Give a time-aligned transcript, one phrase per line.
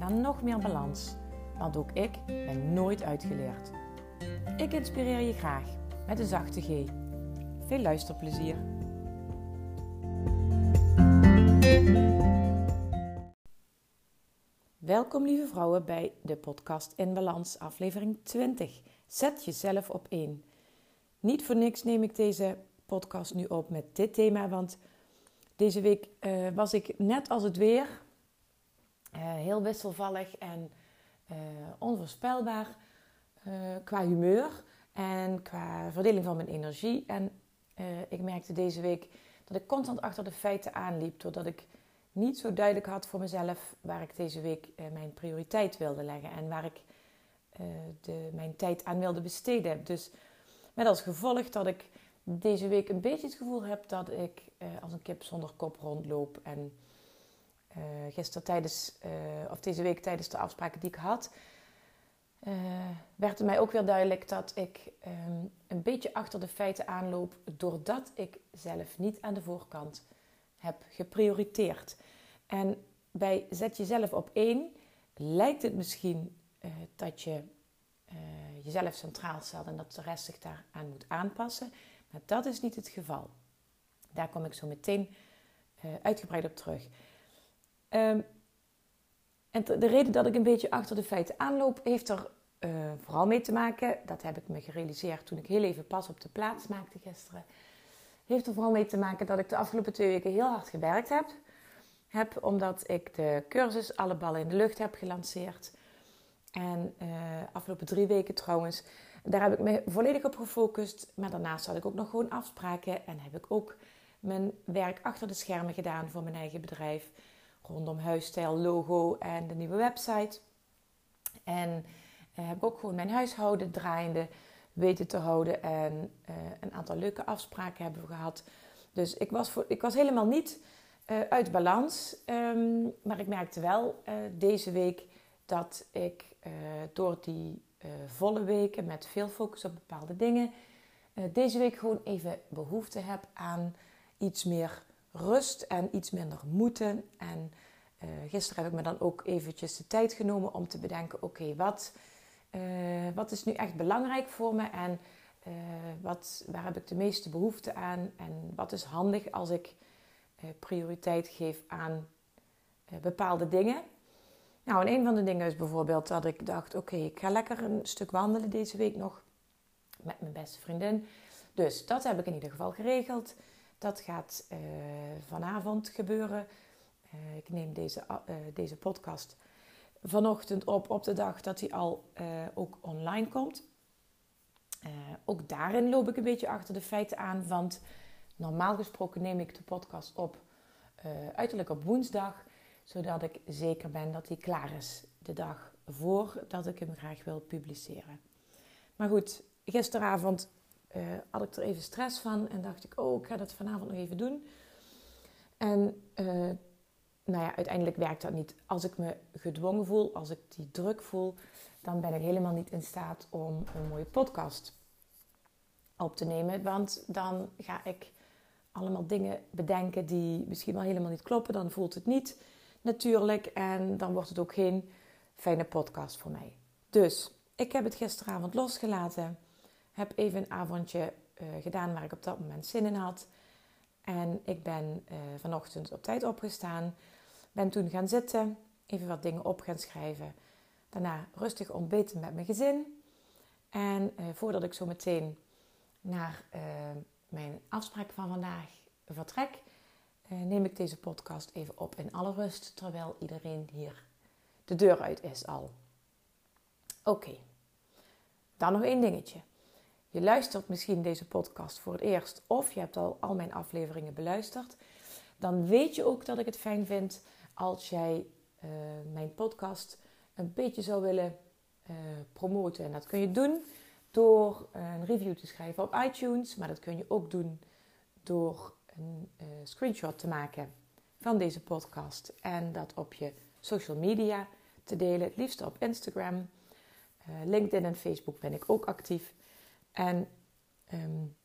[0.00, 1.16] naar nog meer balans.
[1.58, 3.70] Want ook ik ben nooit uitgeleerd.
[4.56, 5.64] Ik inspireer je graag
[6.06, 6.66] met een zachte G.
[7.66, 8.56] Veel luisterplezier.
[14.78, 18.80] Welkom lieve vrouwen bij de podcast In Balans aflevering 20.
[19.06, 20.44] Zet jezelf op één.
[21.20, 24.78] Niet voor niks neem ik deze podcast nu op met dit thema, want
[25.56, 28.02] deze week uh, was ik net als het weer
[29.18, 30.70] heel wisselvallig en
[31.30, 31.36] uh,
[31.78, 32.66] onvoorspelbaar
[33.84, 34.62] qua humeur
[34.92, 37.04] en qua verdeling van mijn energie.
[37.06, 37.40] En
[38.08, 39.08] ik merkte deze week
[39.44, 41.66] dat ik constant achter de feiten aanliep, doordat ik
[42.12, 46.48] niet zo duidelijk had voor mezelf waar ik deze week mijn prioriteit wilde leggen en
[46.48, 46.80] waar ik
[48.00, 49.84] de, mijn tijd aan wilde besteden.
[49.84, 50.10] Dus
[50.74, 51.88] met als gevolg dat ik
[52.22, 54.42] deze week een beetje het gevoel heb dat ik
[54.82, 56.40] als een kip zonder kop rondloop.
[56.42, 56.78] En
[57.76, 61.30] uh, gisteren tijdens, uh, of deze week tijdens de afspraken die ik had,
[63.14, 67.34] werd het mij ook weer duidelijk dat ik um, een beetje achter de feiten aanloop.
[67.44, 70.06] Doordat ik zelf niet aan de voorkant
[70.58, 71.96] heb geprioriteerd.
[72.46, 74.72] En bij zet jezelf op één
[75.14, 76.36] lijkt het misschien
[76.96, 77.42] dat je
[78.62, 81.72] jezelf centraal stelt en dat de rest zich daaraan moet aanpassen.
[82.10, 83.30] Maar dat is niet het geval.
[84.10, 85.14] Daar kom ik zo meteen
[86.02, 86.88] uitgebreid op terug.
[87.90, 88.24] Um,
[89.50, 93.26] en de reden dat ik een beetje achter de feiten aanloop, heeft er uh, vooral
[93.26, 93.98] mee te maken.
[94.06, 97.44] Dat heb ik me gerealiseerd toen ik heel even pas op de plaats maakte gisteren.
[98.26, 101.08] Heeft er vooral mee te maken dat ik de afgelopen twee weken heel hard gewerkt
[101.08, 101.26] heb.
[102.08, 105.72] Heb omdat ik de cursus Alle Ballen in de Lucht heb gelanceerd.
[106.52, 107.08] En uh,
[107.52, 108.84] afgelopen drie weken trouwens
[109.24, 111.12] daar heb ik me volledig op gefocust.
[111.14, 113.76] Maar daarnaast had ik ook nog gewoon afspraken en heb ik ook
[114.20, 117.10] mijn werk achter de schermen gedaan voor mijn eigen bedrijf.
[117.72, 120.40] Rondom huisstijl, logo en de nieuwe website.
[121.44, 121.84] En
[122.38, 124.28] uh, heb ook gewoon mijn huishouden draaiende
[124.72, 125.62] weten te houden.
[125.62, 125.92] En
[126.30, 128.44] uh, een aantal leuke afspraken hebben we gehad.
[128.92, 130.60] Dus ik was, voor, ik was helemaal niet
[131.06, 132.16] uh, uit balans.
[132.26, 134.02] Um, maar ik merkte wel
[134.32, 135.04] deze week
[135.46, 136.24] dat ik
[136.92, 137.62] door die
[138.06, 140.50] volle weken met veel focus op bepaalde dingen.
[141.32, 143.74] Deze week gewoon even behoefte heb aan
[144.18, 144.82] iets meer
[145.12, 147.04] rust en iets minder moeten.
[147.16, 147.52] En
[148.04, 151.54] uh, gisteren heb ik me dan ook eventjes de tijd genomen om te bedenken: oké,
[151.54, 151.92] wat,
[153.14, 155.00] wat is nu echt belangrijk voor me en
[156.00, 158.10] wat, waar heb ik de meeste behoefte aan?
[158.16, 159.74] En wat is handig als ik
[160.58, 162.08] prioriteit geef aan
[163.00, 163.82] bepaalde dingen?
[164.62, 167.62] Nou, en een van de dingen is bijvoorbeeld dat ik dacht: oké, ik ga lekker
[167.64, 169.22] een stuk wandelen deze week nog
[170.02, 171.06] met mijn beste vriendin.
[171.54, 173.34] Dus dat heb ik in ieder geval geregeld.
[173.78, 174.46] Dat gaat
[175.26, 176.46] vanavond gebeuren.
[177.14, 179.36] Uh, ik neem deze, uh, deze podcast
[180.02, 182.04] vanochtend op, op de dag dat hij al
[182.54, 183.68] ook online komt.
[185.24, 187.80] ook daarin loop ik een beetje achter de feiten aan, want
[188.36, 190.36] normaal gesproken neem ik de podcast op
[191.34, 192.44] uiterlijk op woensdag
[192.84, 197.40] zodat ik zeker ben dat hij klaar is de dag voordat ik hem graag wil
[197.40, 198.20] publiceren.
[198.96, 200.48] Maar goed, gisteravond
[201.30, 203.98] had ik er even stress van en dacht ik, oh, ik ga dat vanavond nog
[203.98, 204.46] even doen.
[205.56, 206.02] En
[207.30, 208.54] nou ja, uiteindelijk werkt dat niet.
[208.66, 211.34] Als ik me gedwongen voel, als ik die druk voel,
[211.80, 214.78] dan ben ik helemaal niet in staat om een mooie podcast
[215.96, 216.62] op te nemen.
[216.62, 218.10] Want dan ga ik
[218.72, 221.52] allemaal dingen bedenken die misschien wel helemaal niet kloppen.
[221.52, 222.42] Dan voelt het niet
[222.80, 223.46] natuurlijk.
[223.46, 224.90] En dan wordt het ook geen
[225.36, 226.52] fijne podcast voor mij.
[226.90, 229.38] Dus ik heb het gisteravond losgelaten.
[229.92, 233.26] Heb even een avondje uh, gedaan waar ik op dat moment zin in had.
[234.00, 236.94] En ik ben uh, vanochtend op tijd opgestaan.
[237.52, 238.58] Ben toen gaan zitten.
[238.86, 240.34] Even wat dingen op gaan schrijven.
[240.88, 243.02] Daarna rustig ontbeten met mijn gezin.
[243.70, 245.38] En uh, voordat ik zo meteen
[246.00, 246.44] naar
[247.28, 248.80] mijn afspraak van vandaag
[249.14, 249.58] vertrek,
[250.28, 254.04] uh, neem ik deze podcast even op in alle rust, terwijl iedereen hier
[254.64, 255.70] de deur uit is al.
[257.04, 257.36] Oké,
[258.56, 259.40] dan nog één dingetje.
[260.08, 264.14] Je luistert misschien deze podcast voor het eerst of je hebt al al mijn afleveringen
[264.14, 264.76] beluisterd.
[265.36, 267.22] Dan weet je ook dat ik het fijn vind
[267.60, 268.26] als jij
[268.64, 268.70] uh,
[269.12, 269.98] mijn podcast
[270.34, 271.38] een beetje zou willen
[271.90, 271.96] uh,
[272.32, 272.84] promoten.
[272.84, 273.64] En dat kun je doen
[274.10, 276.56] door een review te schrijven op iTunes.
[276.56, 277.60] Maar dat kun je ook doen
[278.22, 280.72] door een uh, screenshot te maken
[281.18, 282.32] van deze podcast.
[282.40, 284.48] En dat op je social media
[284.84, 285.20] te delen.
[285.20, 286.48] Het liefst op Instagram.
[287.44, 289.34] LinkedIn en Facebook ben ik ook actief.
[289.92, 290.28] En
[290.92, 291.36] um,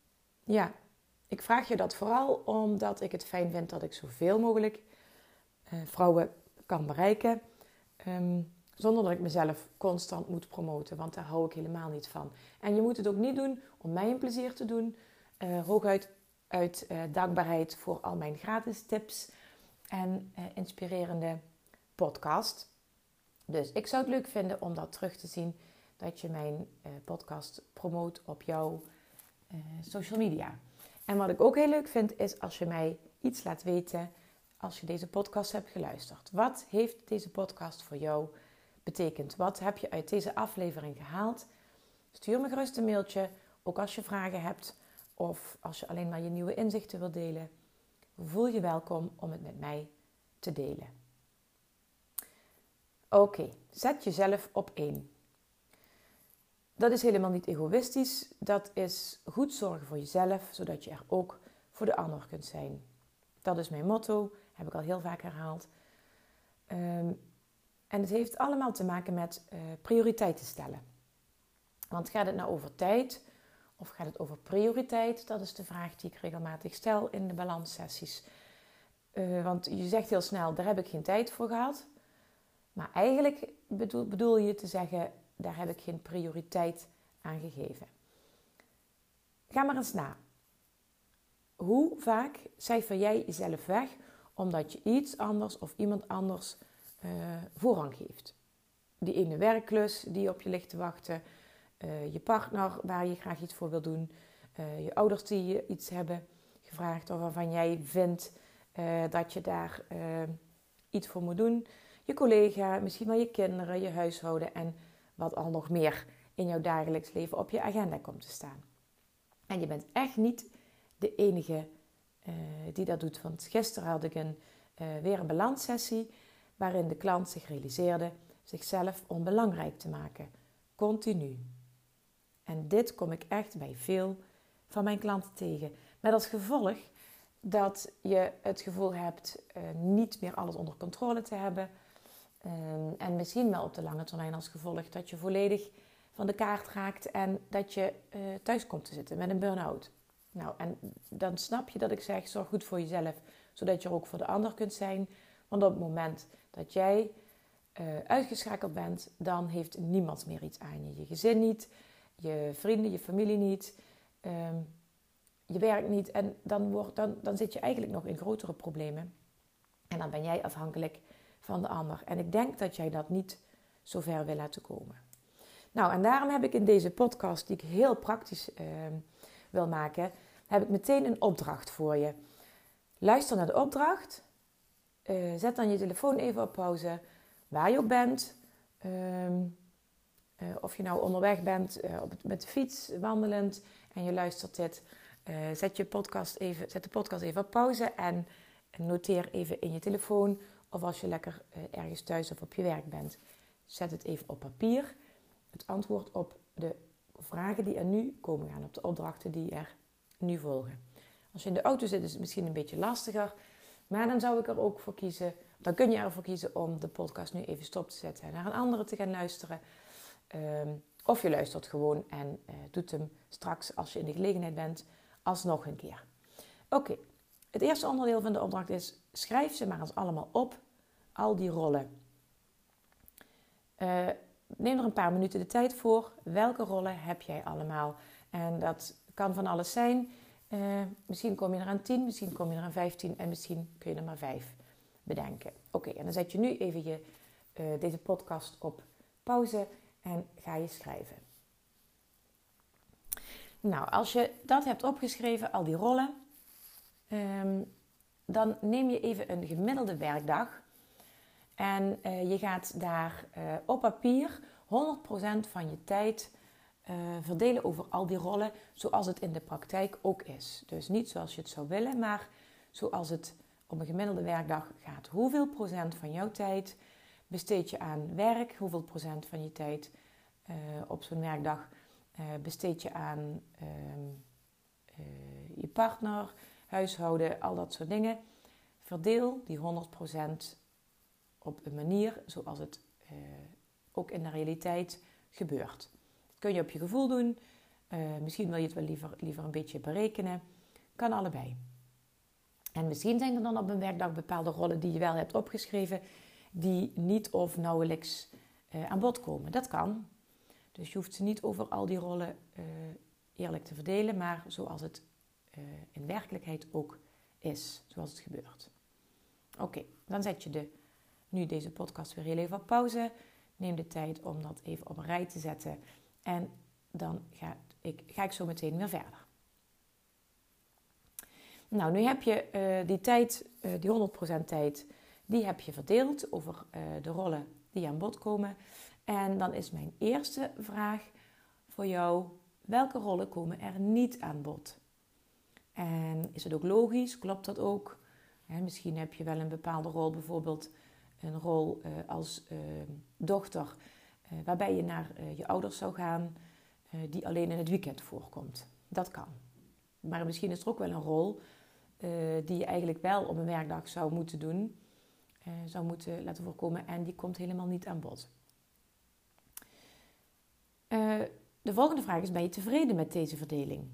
[0.44, 0.72] ja,
[1.28, 4.80] ik vraag je dat vooral omdat ik het fijn vind dat ik zoveel mogelijk
[5.74, 6.34] uh, vrouwen
[6.66, 7.42] kan bereiken.
[8.08, 12.32] Um, zonder dat ik mezelf constant moet promoten, want daar hou ik helemaal niet van.
[12.60, 14.98] En je moet het ook niet doen om mij een plezier te doen.
[15.40, 16.10] Uh, hooguit
[16.48, 19.32] uit uh, dankbaarheid voor al mijn gratis tips
[19.90, 21.40] en inspirerende
[21.96, 22.70] podcast.
[23.46, 25.56] Dus ik zou het leuk vinden om dat terug te zien,
[25.98, 26.68] dat je mijn
[27.04, 28.82] podcast promoot op jouw
[29.82, 30.60] social media.
[31.06, 34.12] En wat ik ook heel leuk vind, is als je mij iets laat weten
[34.66, 36.30] als je deze podcast hebt geluisterd.
[36.32, 38.28] Wat heeft deze podcast voor jou
[38.84, 39.36] betekend?
[39.36, 41.46] Wat heb je uit deze aflevering gehaald?
[42.12, 43.30] Stuur me gerust een mailtje,
[43.64, 44.78] ook als je vragen hebt
[45.14, 47.50] of als je alleen maar je nieuwe inzichten wilt delen.
[48.24, 49.90] Voel je welkom om het met mij
[50.40, 50.88] te delen.
[53.10, 55.10] Oké, zet jezelf op één.
[56.76, 58.28] Dat is helemaal niet egoïstisch.
[58.38, 61.40] Dat is goed zorgen voor jezelf, zodat je er ook
[61.72, 62.84] voor de ander kunt zijn.
[63.42, 65.68] Dat is mijn motto, heb ik al heel vaak herhaald.
[66.66, 67.12] Ehm,
[67.88, 70.82] en het heeft allemaal te maken met uh, prioriteiten stellen.
[71.90, 73.24] Want gaat het nou over tijd
[73.76, 75.28] of gaat het over prioriteit?
[75.28, 78.24] Dat is de vraag die ik regelmatig stel in de balanssessies.
[79.14, 81.86] Uh, want je zegt heel snel, daar heb ik geen tijd voor gehad.
[82.74, 86.88] Maar eigenlijk bedoel, bedoel je te zeggen, daar heb ik geen prioriteit
[87.22, 87.88] aan gegeven.
[89.50, 90.18] Ga maar eens na.
[91.56, 93.90] Hoe vaak cijfer jij jezelf weg
[94.36, 96.58] omdat je iets anders of iemand anders
[97.06, 97.12] uh,
[97.58, 98.36] voorrang geeft?
[98.98, 101.22] Die ene werkklus die op je ligt te wachten,
[101.78, 104.12] uh, je partner waar je graag iets voor wil doen,
[104.60, 106.28] uh, je ouders die je iets hebben
[106.62, 108.32] gevraagd of waarvan jij vindt
[109.10, 109.86] dat je daar
[110.90, 111.66] iets voor moet doen,
[112.04, 114.76] je collega, misschien wel je kinderen, je huishouden en
[115.16, 116.06] wat al nog meer
[116.36, 118.64] in jouw dagelijks leven op je agenda komt te staan.
[119.46, 120.50] En je bent echt niet
[120.98, 121.68] de enige
[122.28, 122.34] uh,
[122.74, 123.22] die dat doet.
[123.22, 124.38] Want gisteren had ik een,
[124.82, 126.10] uh, weer een balanssessie
[126.56, 128.12] waarin de klant zich realiseerde
[128.44, 130.30] zichzelf onbelangrijk te maken.
[130.76, 131.40] Continu.
[132.44, 134.18] En dit kom ik echt bij veel
[134.68, 135.76] van mijn klanten tegen.
[136.00, 136.78] Met als gevolg
[137.40, 141.70] dat je het gevoel hebt uh, niet meer alles onder controle te hebben
[142.46, 145.70] Ehm, en misschien wel op de lange termijn als gevolg dat je volledig
[146.12, 147.94] van de kaart raakt en dat je
[148.44, 149.92] thuis komt te zitten met een burn-out.
[150.36, 150.80] Nou, en
[151.10, 153.22] dan snap je dat ik zeg: zorg goed voor jezelf,
[153.54, 155.08] zodat je er ook voor de ander kunt zijn.
[155.48, 157.12] Want op het moment dat jij
[157.82, 161.00] uh, uitgeschakeld bent, dan heeft niemand meer iets aan je.
[161.00, 161.70] Je gezin niet,
[162.16, 163.80] je vrienden, je familie niet,
[164.22, 164.68] um,
[165.46, 166.12] je werk niet.
[166.12, 169.14] En dan, wordt, dan, dan zit je eigenlijk nog in grotere problemen.
[169.88, 171.00] En dan ben jij afhankelijk
[171.40, 172.02] van de ander.
[172.06, 173.40] En ik denk dat jij dat niet
[173.84, 174.96] zo ver wil laten komen.
[175.72, 178.68] Nou, en daarom heb ik in deze podcast, die ik heel praktisch uh,
[179.50, 180.12] wil maken,
[180.48, 182.14] heb ik meteen een opdracht voor je.
[182.98, 184.24] Luister naar de opdracht.
[185.10, 187.00] Uh, zet dan je telefoon even op pauze,
[187.48, 188.36] waar je ook bent.
[188.86, 189.32] Uh,
[190.62, 194.82] of je nou onderweg bent op het, met de fiets, wandelend en je luistert dit.
[195.54, 198.28] zet, je podcast even, zet de podcast even op pauze en
[198.78, 200.40] noteer even in je telefoon
[200.76, 203.18] of als je lekker eh, ergens thuis of op je werk bent,
[203.66, 204.96] zet het even op papier.
[205.50, 206.76] Het antwoord op de
[207.18, 209.76] vragen die er nu komen gaan, op de opdrachten die er
[210.18, 210.84] nu volgen.
[211.34, 213.34] Als je in de auto zit, is het misschien een beetje lastiger.
[213.88, 216.88] Maar dan zou ik er ook voor kiezen, dan kun je ervoor kiezen om de
[216.88, 219.60] podcast nu even stop te zetten en naar een andere te gaan luisteren.
[220.28, 220.70] Ehm,
[221.04, 224.86] of je luistert gewoon en uh, doet hem straks, als je in de gelegenheid bent,
[225.24, 226.06] alsnog een keer.
[226.70, 226.98] Oké,
[227.52, 230.60] het eerste onderdeel van de opdracht is: schrijf ze maar eens allemaal op
[231.12, 232.02] al die rollen.
[233.78, 234.08] Uh,
[234.48, 236.12] neem er een paar minuten de tijd voor.
[236.24, 237.96] Welke rollen heb jij allemaal?
[238.30, 240.12] En dat kan van alles zijn.
[240.50, 243.70] Uh, misschien kom je er aan 10, misschien kom je er aan 15 en misschien
[243.78, 244.56] kun je er maar 5
[245.04, 245.52] bedenken.
[245.72, 247.06] Oké, en dan zet je nu even je,
[247.54, 248.84] uh, deze podcast op
[249.24, 249.68] pauze
[250.02, 251.18] en ga je schrijven.
[253.60, 256.14] Nou, als je dat hebt opgeschreven, al die rollen,
[257.08, 257.74] um,
[258.26, 260.62] dan neem je even een gemiddelde werkdag
[261.56, 263.26] en uh, je gaat daar
[263.66, 264.68] op papier 100%
[265.50, 266.32] van je tijd
[266.90, 270.64] uh, verdelen over al die rollen, zoals het in de praktijk ook is.
[270.66, 272.28] Dus niet zoals je het zou willen, maar
[272.72, 273.36] zoals het
[273.68, 275.08] op een gemiddelde werkdag gaat.
[275.08, 276.78] Hoeveel procent van jouw tijd
[277.28, 278.56] besteed je aan werk?
[278.56, 279.92] Hoeveel procent van je tijd
[280.50, 280.56] uh,
[280.88, 281.70] op zo'n werkdag
[282.20, 284.10] uh, besteed je aan ehm,
[285.56, 286.34] je partner,
[286.66, 288.20] huishouden, al dat soort dingen?
[288.82, 289.62] Verdeel die 100%
[291.38, 292.80] op een manier zoals het
[293.92, 295.92] ook in de realiteit gebeurt.
[296.40, 297.38] Kun je op je gevoel doen.
[298.22, 300.42] misschien wil je het wel liever, liever een beetje berekenen.
[300.96, 301.58] Kan allebei.
[302.74, 306.02] En misschien zijn er dan op een werkdag bepaalde rollen die je wel hebt opgeschreven,
[306.52, 308.30] die niet of nauwelijks
[308.76, 309.52] uh, aan bod komen.
[309.52, 310.08] Dat kan.
[310.72, 312.66] Dus je hoeft ze niet over al die rollen uh,
[313.36, 315.04] eerlijk te verdelen, maar zoals het
[315.92, 317.00] in werkelijkheid ook
[317.40, 318.70] is, zoals het gebeurt.
[319.60, 320.70] Oké, dan zet je de,
[321.30, 323.12] nu deze podcast weer heel even op pauze.
[323.56, 325.80] Neem de tijd om dat even op een rij te zetten.
[326.26, 326.50] En
[326.92, 329.26] dan ga ik, ga ik zo meteen weer verder.
[331.68, 334.10] Nou, nu heb je uh, die tijd, uh, die
[334.42, 334.88] 100% tijd,
[335.26, 338.58] die heb je verdeeld over uh, de rollen die aan bod komen.
[339.04, 341.12] En dan is mijn eerste vraag
[341.70, 342.26] voor jou:
[342.62, 344.80] welke rollen komen er niet aan bod?
[345.74, 347.20] En is het ook logisch?
[347.20, 348.00] Klopt dat ook?
[348.46, 350.70] Misschien heb je wel een bepaalde rol, bijvoorbeeld
[351.22, 352.44] een rol als
[353.18, 353.76] dochter,
[354.46, 356.36] waarbij je naar je ouders zou gaan,
[357.10, 358.68] die alleen in het weekend voorkomt.
[358.88, 359.28] Dat kan.
[360.00, 361.42] Maar misschien is er ook wel een rol
[362.46, 364.80] die je eigenlijk wel op een werkdag zou moeten doen,
[365.66, 368.30] zou moeten laten voorkomen en die komt helemaal niet aan bod.
[371.62, 373.88] De volgende vraag is: ben je tevreden met deze verdeling?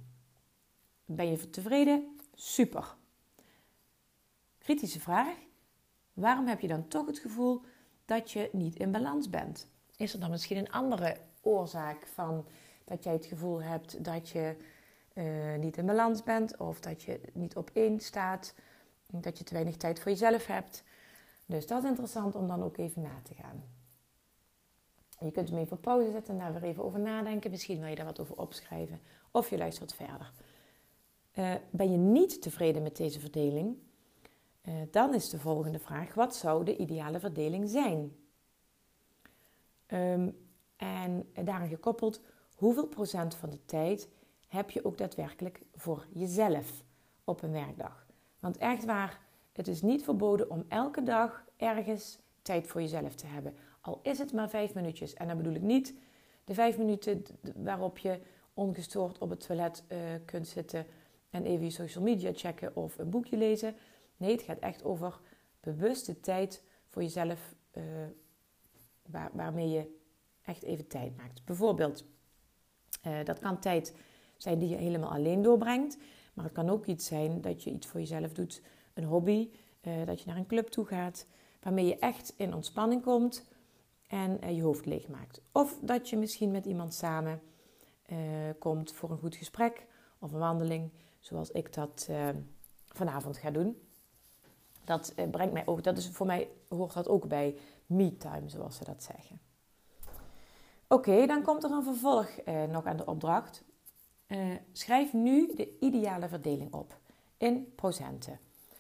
[1.06, 2.20] Ben je tevreden?
[2.34, 2.96] Super.
[4.58, 5.36] Kritische vraag:
[6.14, 7.62] waarom heb je dan toch het gevoel
[8.06, 9.70] dat je niet in balans bent?
[10.02, 12.46] Is er dan misschien een andere oorzaak van
[12.86, 14.56] dat jij het gevoel hebt dat je
[15.14, 18.54] uh, niet in balans bent of dat je niet op één staat,
[19.08, 20.84] dat je te weinig tijd voor jezelf hebt.
[21.46, 23.64] Dus dat is interessant om dan ook even na te gaan.
[25.20, 27.52] Je kunt hem even op pauze zetten en daar weer even over nadenken.
[27.52, 29.00] Misschien wil je daar wat over opschrijven
[29.32, 30.32] of je luistert verder.
[31.34, 33.78] Uh, ben je niet tevreden met deze verdeling?
[34.64, 38.16] Uh, dan is de volgende vraag: wat zou de ideale verdeling zijn?
[39.94, 40.38] Um,
[40.76, 42.22] en daaraan gekoppeld,
[42.56, 44.10] hoeveel procent van de tijd
[44.48, 46.84] heb je ook daadwerkelijk voor jezelf
[47.24, 48.06] op een werkdag.
[48.40, 49.20] Want echt waar,
[49.52, 53.56] het is niet verboden om elke dag ergens tijd voor jezelf te hebben.
[53.82, 55.14] Al is het maar vijf minuutjes.
[55.14, 55.96] En dan bedoel ik niet
[56.44, 57.24] de vijf minuten
[57.56, 58.20] waarop je
[58.54, 60.86] ongestoord op het toilet uh, kunt zitten
[61.30, 63.76] en even je social media checken of een boekje lezen.
[64.18, 65.20] Nee, het gaat echt over
[65.60, 67.84] bewuste tijd voor jezelf uh,
[69.12, 70.00] waar, waarmee je
[70.42, 71.46] echt even tijd maakt.
[71.46, 72.06] Bijvoorbeeld,
[73.08, 73.96] uh, dat kan tijd
[74.38, 75.98] zijn die je helemaal alleen doorbrengt.
[76.34, 78.62] Maar het kan ook iets zijn dat je iets voor jezelf doet,
[78.94, 79.50] een hobby,
[79.82, 81.26] uh, dat je naar een club toe gaat,
[81.62, 83.46] waarmee je echt in ontspanning komt
[84.08, 85.42] en uh, je hoofd leeg maakt.
[85.52, 87.42] Of dat je misschien met iemand samen
[88.60, 89.86] komt voor een goed gesprek
[90.20, 92.10] of een wandeling, zoals ik dat
[92.88, 93.82] vanavond ga doen.
[94.84, 97.56] Dat brengt mij ook, dat is voor mij hoort dat ook bij
[97.92, 99.40] me-time, zoals ze dat zeggen.
[100.88, 102.30] Oké, dan komt er een vervolg
[102.70, 103.64] nog aan de opdracht.
[104.32, 107.00] Uh, schrijf nu de ideale verdeling op
[107.38, 108.40] in procenten.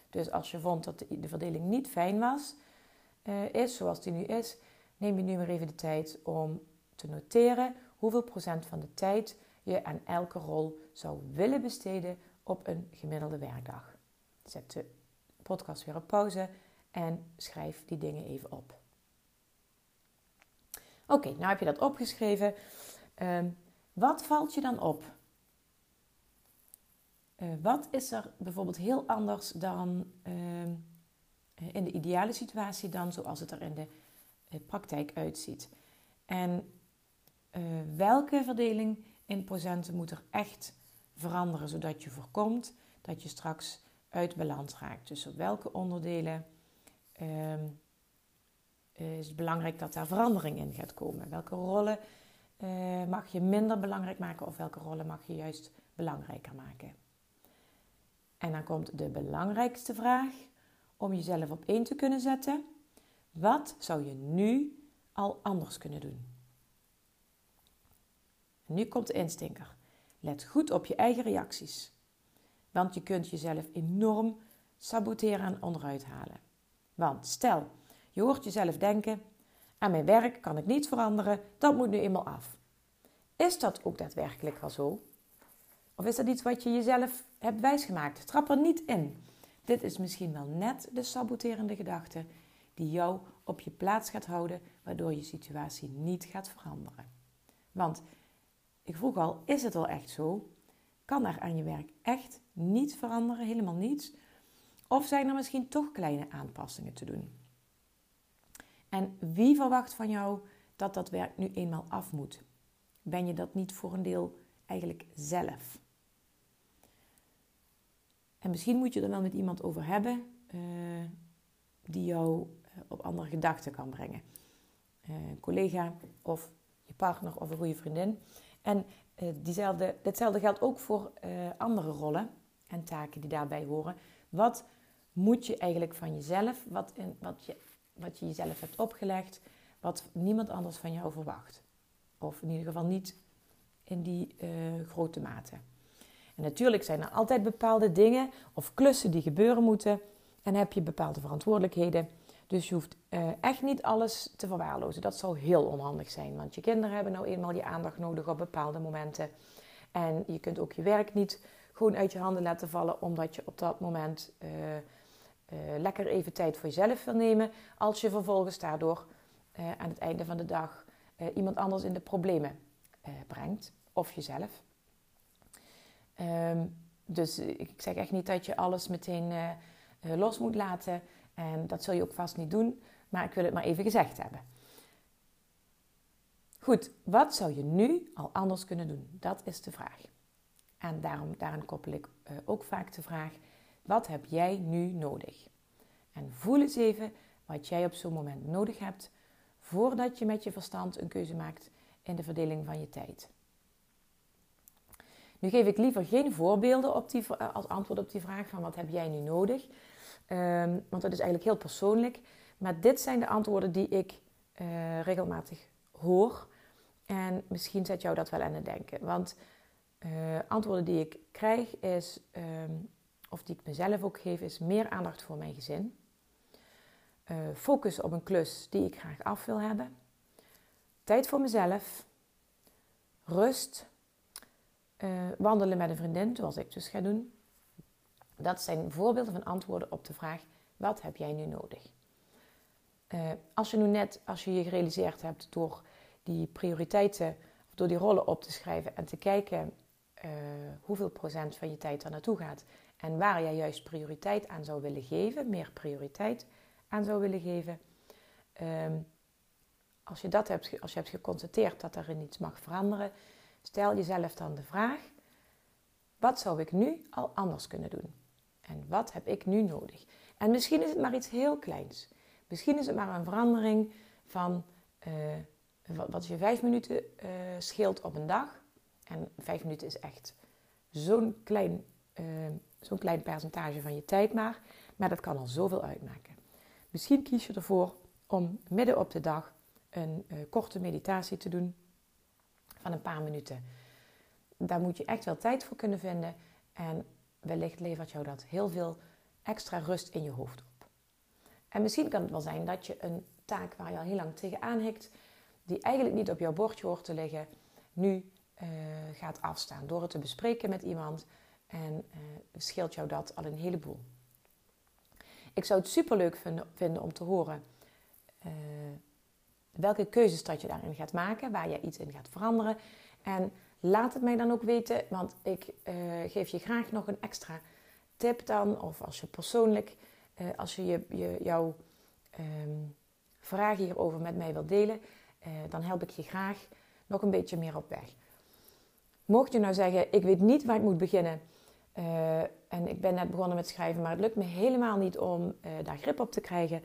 [0.09, 2.55] Dus als je vond dat de, verdeling niet fijn was,
[3.23, 4.57] uh, is zoals die nu is,
[4.97, 6.61] neem je nu maar even de tijd om
[6.95, 12.67] te noteren hoeveel procent van de tijd je aan elke rol zou willen besteden op
[12.67, 13.95] een gemiddelde werkdag.
[14.43, 14.85] Zet de
[15.41, 16.49] podcast weer op pauze
[16.91, 18.79] en schrijf die dingen even op.
[21.11, 22.53] Oké, okay, nou heb je dat opgeschreven.
[23.21, 23.57] Um,
[23.93, 25.03] wat valt je dan op?
[27.37, 30.63] Uh, wat is er bijvoorbeeld heel anders dan uh,
[31.71, 33.87] in de ideale situatie dan zoals het er in de
[34.49, 35.69] uh, praktijk uitziet?
[36.25, 36.73] En
[37.95, 40.73] welke verdeling in procenten moet er echt
[41.15, 45.07] veranderen zodat je voorkomt dat je straks uit balans raakt?
[45.07, 46.45] Dus op welke onderdelen
[47.11, 47.67] ehm,
[48.91, 51.29] is het belangrijk dat daar verandering in gaat komen?
[51.29, 51.99] Welke rollen
[53.09, 56.95] mag je minder belangrijk maken of welke rollen mag je juist belangrijker maken?
[58.37, 60.33] En dan komt de belangrijkste vraag
[60.97, 62.65] om jezelf op één te kunnen zetten.
[63.31, 64.79] Wat zou je nu
[65.11, 66.25] al anders kunnen doen?
[68.65, 69.75] En nu komt de instinker.
[70.19, 71.93] Let goed op je eigen reacties.
[72.71, 74.39] Want je kunt jezelf enorm
[74.77, 76.39] saboteren en onderuit halen.
[76.93, 77.71] Want stel,
[78.11, 79.21] je hoort jezelf denken:
[79.77, 82.57] aan mijn werk kan ik niets veranderen, dat moet nu eenmaal af.
[83.35, 85.01] Is dat ook daadwerkelijk wel zo?
[85.95, 88.27] Of is dat iets wat je jezelf hebt wijsgemaakt?
[88.27, 89.23] Trap er niet in.
[89.65, 92.25] Dit is misschien wel net de saboterende gedachte
[92.73, 97.05] die jou op je plaats gaat houden, waardoor je situatie niet gaat veranderen.
[97.71, 98.03] Want
[98.83, 100.49] ik vroeg al, is het wel echt zo?
[101.05, 104.13] Kan er aan je werk echt niets veranderen, helemaal niets?
[104.87, 107.40] Of zijn er misschien toch kleine aanpassingen te doen?
[108.91, 110.39] En wie verwacht van jou
[110.75, 112.43] dat dat werk nu eenmaal af moet?
[113.01, 115.79] Ben je dat niet voor een deel eigenlijk zelf?
[118.39, 120.61] En misschien moet je er wel met iemand over hebben uh,
[121.85, 124.21] die jou eh, op andere gedachten kan brengen.
[125.09, 126.51] Uh, een collega of
[126.83, 128.19] je partner of een goede vriendin.
[128.61, 128.85] En
[129.41, 131.11] diezelfde, ditzelfde geldt ook voor
[131.57, 132.29] andere rollen
[132.67, 133.95] en taken die daarbij horen.
[134.29, 134.65] Wat
[135.13, 137.57] moet je eigenlijk van jezelf, wat, in, wat, je,
[138.01, 139.41] wat je jezelf hebt opgelegd,
[139.79, 141.61] wat niemand anders van jou verwacht?
[142.17, 143.15] Of in ieder geval niet
[143.83, 144.35] in die
[144.87, 145.55] grote mate.
[146.35, 149.99] En natuurlijk zijn er altijd bepaalde dingen of klussen die gebeuren moeten.
[150.43, 152.09] En heb je bepaalde verantwoordelijkheden.
[152.47, 155.01] Dus je hoeft uh, echt niet alles te verwaarlozen.
[155.01, 156.35] Dat zou heel onhandig zijn.
[156.35, 159.29] Want je kinderen hebben nou eenmaal je aandacht nodig op bepaalde momenten.
[159.91, 163.01] En je kunt ook je werk niet gewoon uit je handen laten vallen.
[163.01, 164.49] Omdat je op dat moment uh,
[165.77, 167.51] lekker even tijd voor jezelf wil nemen.
[167.77, 169.05] Als je vervolgens daardoor
[169.77, 170.85] aan het einde van de dag
[171.35, 172.59] iemand anders in de problemen
[173.27, 173.73] brengt.
[173.93, 174.63] Of jezelf.
[176.21, 179.33] Um, dus ik zeg echt niet dat je alles meteen
[180.01, 181.01] los moet laten.
[181.33, 182.83] En dat zul je ook vast niet doen.
[183.09, 184.41] Maar ik wil het maar even gezegd hebben.
[186.59, 189.07] Goed, wat zou je nu al anders kunnen doen?
[189.11, 190.01] Dat is de vraag.
[190.77, 192.07] En daarom, daaraan koppel ik
[192.45, 193.31] ook vaak de vraag:
[193.81, 195.47] wat heb jij nu nodig?
[196.13, 197.13] En voel eens even
[197.45, 199.11] wat jij op zo'n moment nodig hebt
[199.59, 201.69] voordat je met je verstand een keuze maakt
[202.03, 203.29] in de verdeling van je tijd.
[205.39, 208.61] Nu geef ik liever geen voorbeelden op die, eh, als antwoord op die vraag van
[208.61, 209.67] wat heb jij nu nodig.
[210.27, 212.19] Um, want dat is eigenlijk heel persoonlijk.
[212.57, 214.19] Maar dit zijn de antwoorden die ik
[214.61, 215.67] uh, regelmatig
[215.99, 216.47] hoor.
[217.05, 219.05] En misschien zet jou dat wel aan het denken.
[219.05, 219.35] Want
[219.99, 222.89] uh, antwoorden die ik krijg is, um,
[223.31, 225.97] of die ik mezelf ook geef, is meer aandacht voor mijn gezin.
[227.31, 229.95] Uh, focus op een klus die ik graag af wil hebben.
[231.03, 232.05] Tijd voor mezelf.
[233.23, 233.87] Rust
[234.97, 237.33] uh, wandelen met een vriendin, zoals ik dus ga doen.
[238.35, 240.41] Dat zijn voorbeelden van antwoorden op de vraag:
[240.77, 241.91] wat heb jij nu nodig?
[243.09, 245.81] Uh, als je nu net, als je je gerealiseerd hebt door
[246.23, 247.37] die prioriteiten,
[247.73, 249.73] door die rollen op te schrijven en te kijken
[250.81, 252.65] hoeveel procent van je tijd er naartoe gaat
[253.01, 256.45] en waar jij juist prioriteit aan zou willen geven, meer prioriteit
[256.87, 257.79] aan zou willen geven.
[258.61, 259.07] Um,
[260.03, 263.11] als je dat hebt, als je hebt geconstateerd dat er iets mag veranderen,
[263.61, 264.99] Stel jezelf dan de vraag:
[266.17, 268.13] wat zou ik nu al anders kunnen doen?
[268.61, 270.05] En wat heb ik nu nodig?
[270.37, 272.09] En misschien is het maar iets heel kleins.
[272.47, 273.93] Misschien is het maar een verandering
[274.25, 274.65] van
[275.07, 278.63] uh, wat je vijf minuten uh, scheelt op een dag.
[279.03, 280.35] En vijf minuten is echt
[280.89, 281.85] zo'n klein,
[282.19, 282.25] uh,
[282.81, 284.59] zo'n klein percentage van je tijd maar.
[284.95, 286.35] Maar dat kan al zoveel uitmaken.
[286.89, 287.95] Misschien kies je ervoor
[288.27, 289.53] om midden op de dag
[289.89, 291.75] een korte meditatie te doen
[292.81, 293.63] van een paar minuten.
[294.57, 296.35] Daar moet je echt wel tijd voor kunnen vinden.
[296.73, 297.05] En
[297.39, 298.97] wellicht levert jou dat heel veel
[299.43, 300.87] extra rust in je hoofd op.
[301.67, 304.35] En misschien kan het wel zijn dat je een taak waar je al heel lang
[304.35, 305.11] tegenaan hikt,
[305.63, 307.47] die eigenlijk niet op jouw bordje hoort te liggen,
[307.93, 308.67] nu uh,
[309.13, 309.87] gaat afstaan.
[309.87, 311.25] Door het te bespreken met iemand
[311.71, 312.19] en uh,
[312.57, 313.99] scheelt jou dat al een heleboel.
[315.53, 317.63] Ik zou het superleuk vinden, vinden om te horen
[318.45, 318.51] uh,
[319.71, 322.77] welke keuzes dat je daarin gaat maken, waar je iets in gaat veranderen.
[323.21, 325.93] En laat het mij dan ook weten, want ik uh,
[326.27, 327.59] geef je graag nog een extra
[328.17, 328.81] tip dan.
[328.81, 329.95] Of als je persoonlijk,
[330.55, 331.75] als je, je, jouw
[332.39, 332.95] um,
[333.39, 335.01] vragen hierover met mij wilt delen,
[335.69, 336.67] dan help ik je graag
[337.07, 338.13] nog een beetje meer op weg.
[339.25, 341.41] Mocht je nou zeggen, ik weet niet waar ik moet beginnen.
[342.67, 345.97] En ik ben net begonnen met schrijven, maar het lukt me helemaal niet om daar
[345.97, 346.81] grip op te krijgen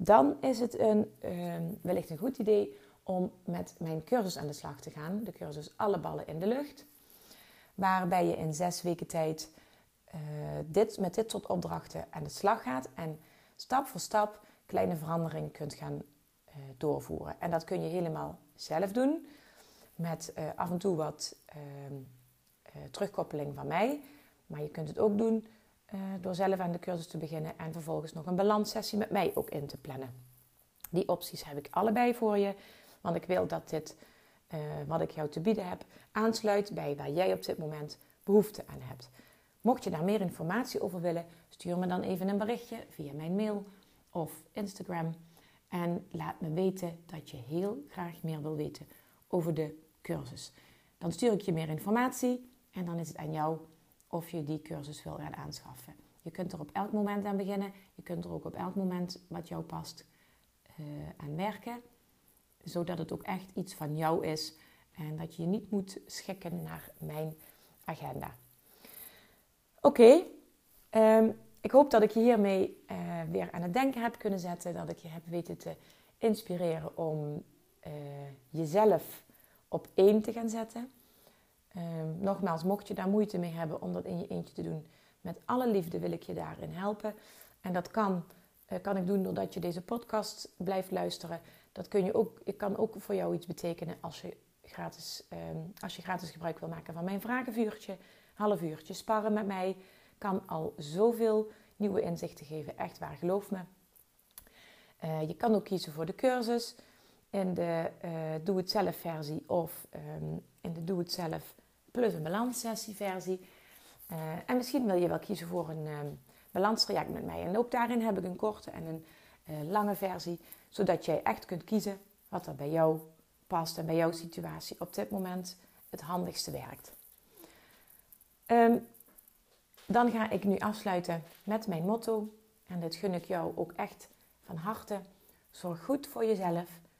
[0.00, 4.52] dan is het een, uh, wellicht een goed idee om met mijn cursus aan de
[4.52, 5.24] slag te gaan.
[5.24, 6.84] De cursus Alle Ballen in de Lucht.
[7.74, 9.50] Waarbij je in zes weken tijd
[10.14, 10.20] uh,
[10.66, 12.88] dit, met dit soort opdrachten aan de slag gaat.
[12.94, 13.20] En
[13.56, 16.02] stap voor stap kleine veranderingen kunt gaan
[16.76, 17.40] doorvoeren.
[17.40, 19.28] En dat kun je helemaal zelf doen.
[19.94, 21.94] Met af en toe wat ehm,
[22.90, 24.02] terugkoppeling van mij.
[24.48, 25.46] Maar je kunt het ook doen
[25.94, 29.32] uh, door zelf aan de cursus te beginnen en vervolgens nog een balanssessie met mij
[29.34, 30.14] ook in te plannen.
[30.90, 32.54] Die opties heb ik allebei voor je,
[33.00, 33.96] want ik wil dat dit,
[34.54, 38.64] uh, wat ik jou te bieden heb, aansluit bij waar jij op dit moment behoefte
[38.66, 39.10] aan hebt.
[39.60, 43.34] Mocht je daar meer informatie over willen, stuur me dan even een berichtje via mijn
[43.34, 43.66] mail
[44.10, 45.14] of Instagram.
[45.68, 48.86] En laat me weten dat je heel graag meer wil weten
[49.28, 50.52] over de cursus.
[50.98, 53.58] Dan stuur ik je meer informatie en dan is het aan jou
[54.08, 55.94] of je die cursus wil gaan aanschaffen.
[56.22, 57.72] Je kunt er op elk moment aan beginnen.
[57.94, 60.06] Je kunt er ook op elk moment wat jou past
[60.80, 61.82] uh, aan werken.
[62.64, 64.56] Zodat het ook echt iets van jou is
[64.96, 67.34] en dat je je niet moet schikken naar mijn
[67.84, 68.34] agenda.
[69.80, 70.22] Oké,
[70.90, 74.74] ehm, ik hoop dat ik je hiermee uh, weer aan het denken heb kunnen zetten.
[74.74, 75.76] Dat ik je heb weten te
[76.18, 77.44] inspireren om
[77.86, 77.92] uh,
[78.48, 79.24] jezelf
[79.68, 80.92] op één te gaan zetten.
[81.68, 84.86] Ehm, nogmaals, mocht je daar moeite mee hebben om dat in je eentje te doen,
[85.20, 87.14] met alle liefde wil ik je daarin helpen.
[87.60, 88.24] En dat kan,
[88.72, 91.40] uh, kan ik doen doordat je deze podcast blijft luisteren.
[91.72, 95.72] Dat kun je ook, ik kan ook voor jou iets betekenen als je gratis, um,
[95.80, 97.96] als je gratis gebruik wil maken van mijn vragenvuurtje.
[98.34, 99.76] Half uurtje sparren met mij
[100.18, 102.78] kan al zoveel nieuwe inzichten geven.
[102.78, 103.58] Echt waar, geloof me.
[105.04, 106.74] Uh, je kan ook kiezen voor de cursus
[107.30, 108.10] in de uh,
[108.44, 111.54] Doe het zelf versie of um, in de Doe het zelf
[111.90, 113.48] plus een balanssessie versie.
[114.12, 117.42] Uh, en misschien wil je wel kiezen voor een um, balanstraject met mij.
[117.42, 119.04] En ook daarin heb ik een korte en een
[119.48, 122.98] uh, lange versie, zodat jij echt kunt kiezen wat er bij jou
[123.46, 125.56] past en bij jouw situatie op dit moment
[125.90, 126.92] het handigste werkt.
[128.46, 128.86] Um,
[129.86, 132.32] dan ga ik nu afsluiten met mijn motto.
[132.66, 134.08] En dit gun ik jou ook echt
[134.44, 135.00] van harte.
[135.50, 136.68] Zorg goed voor jezelf,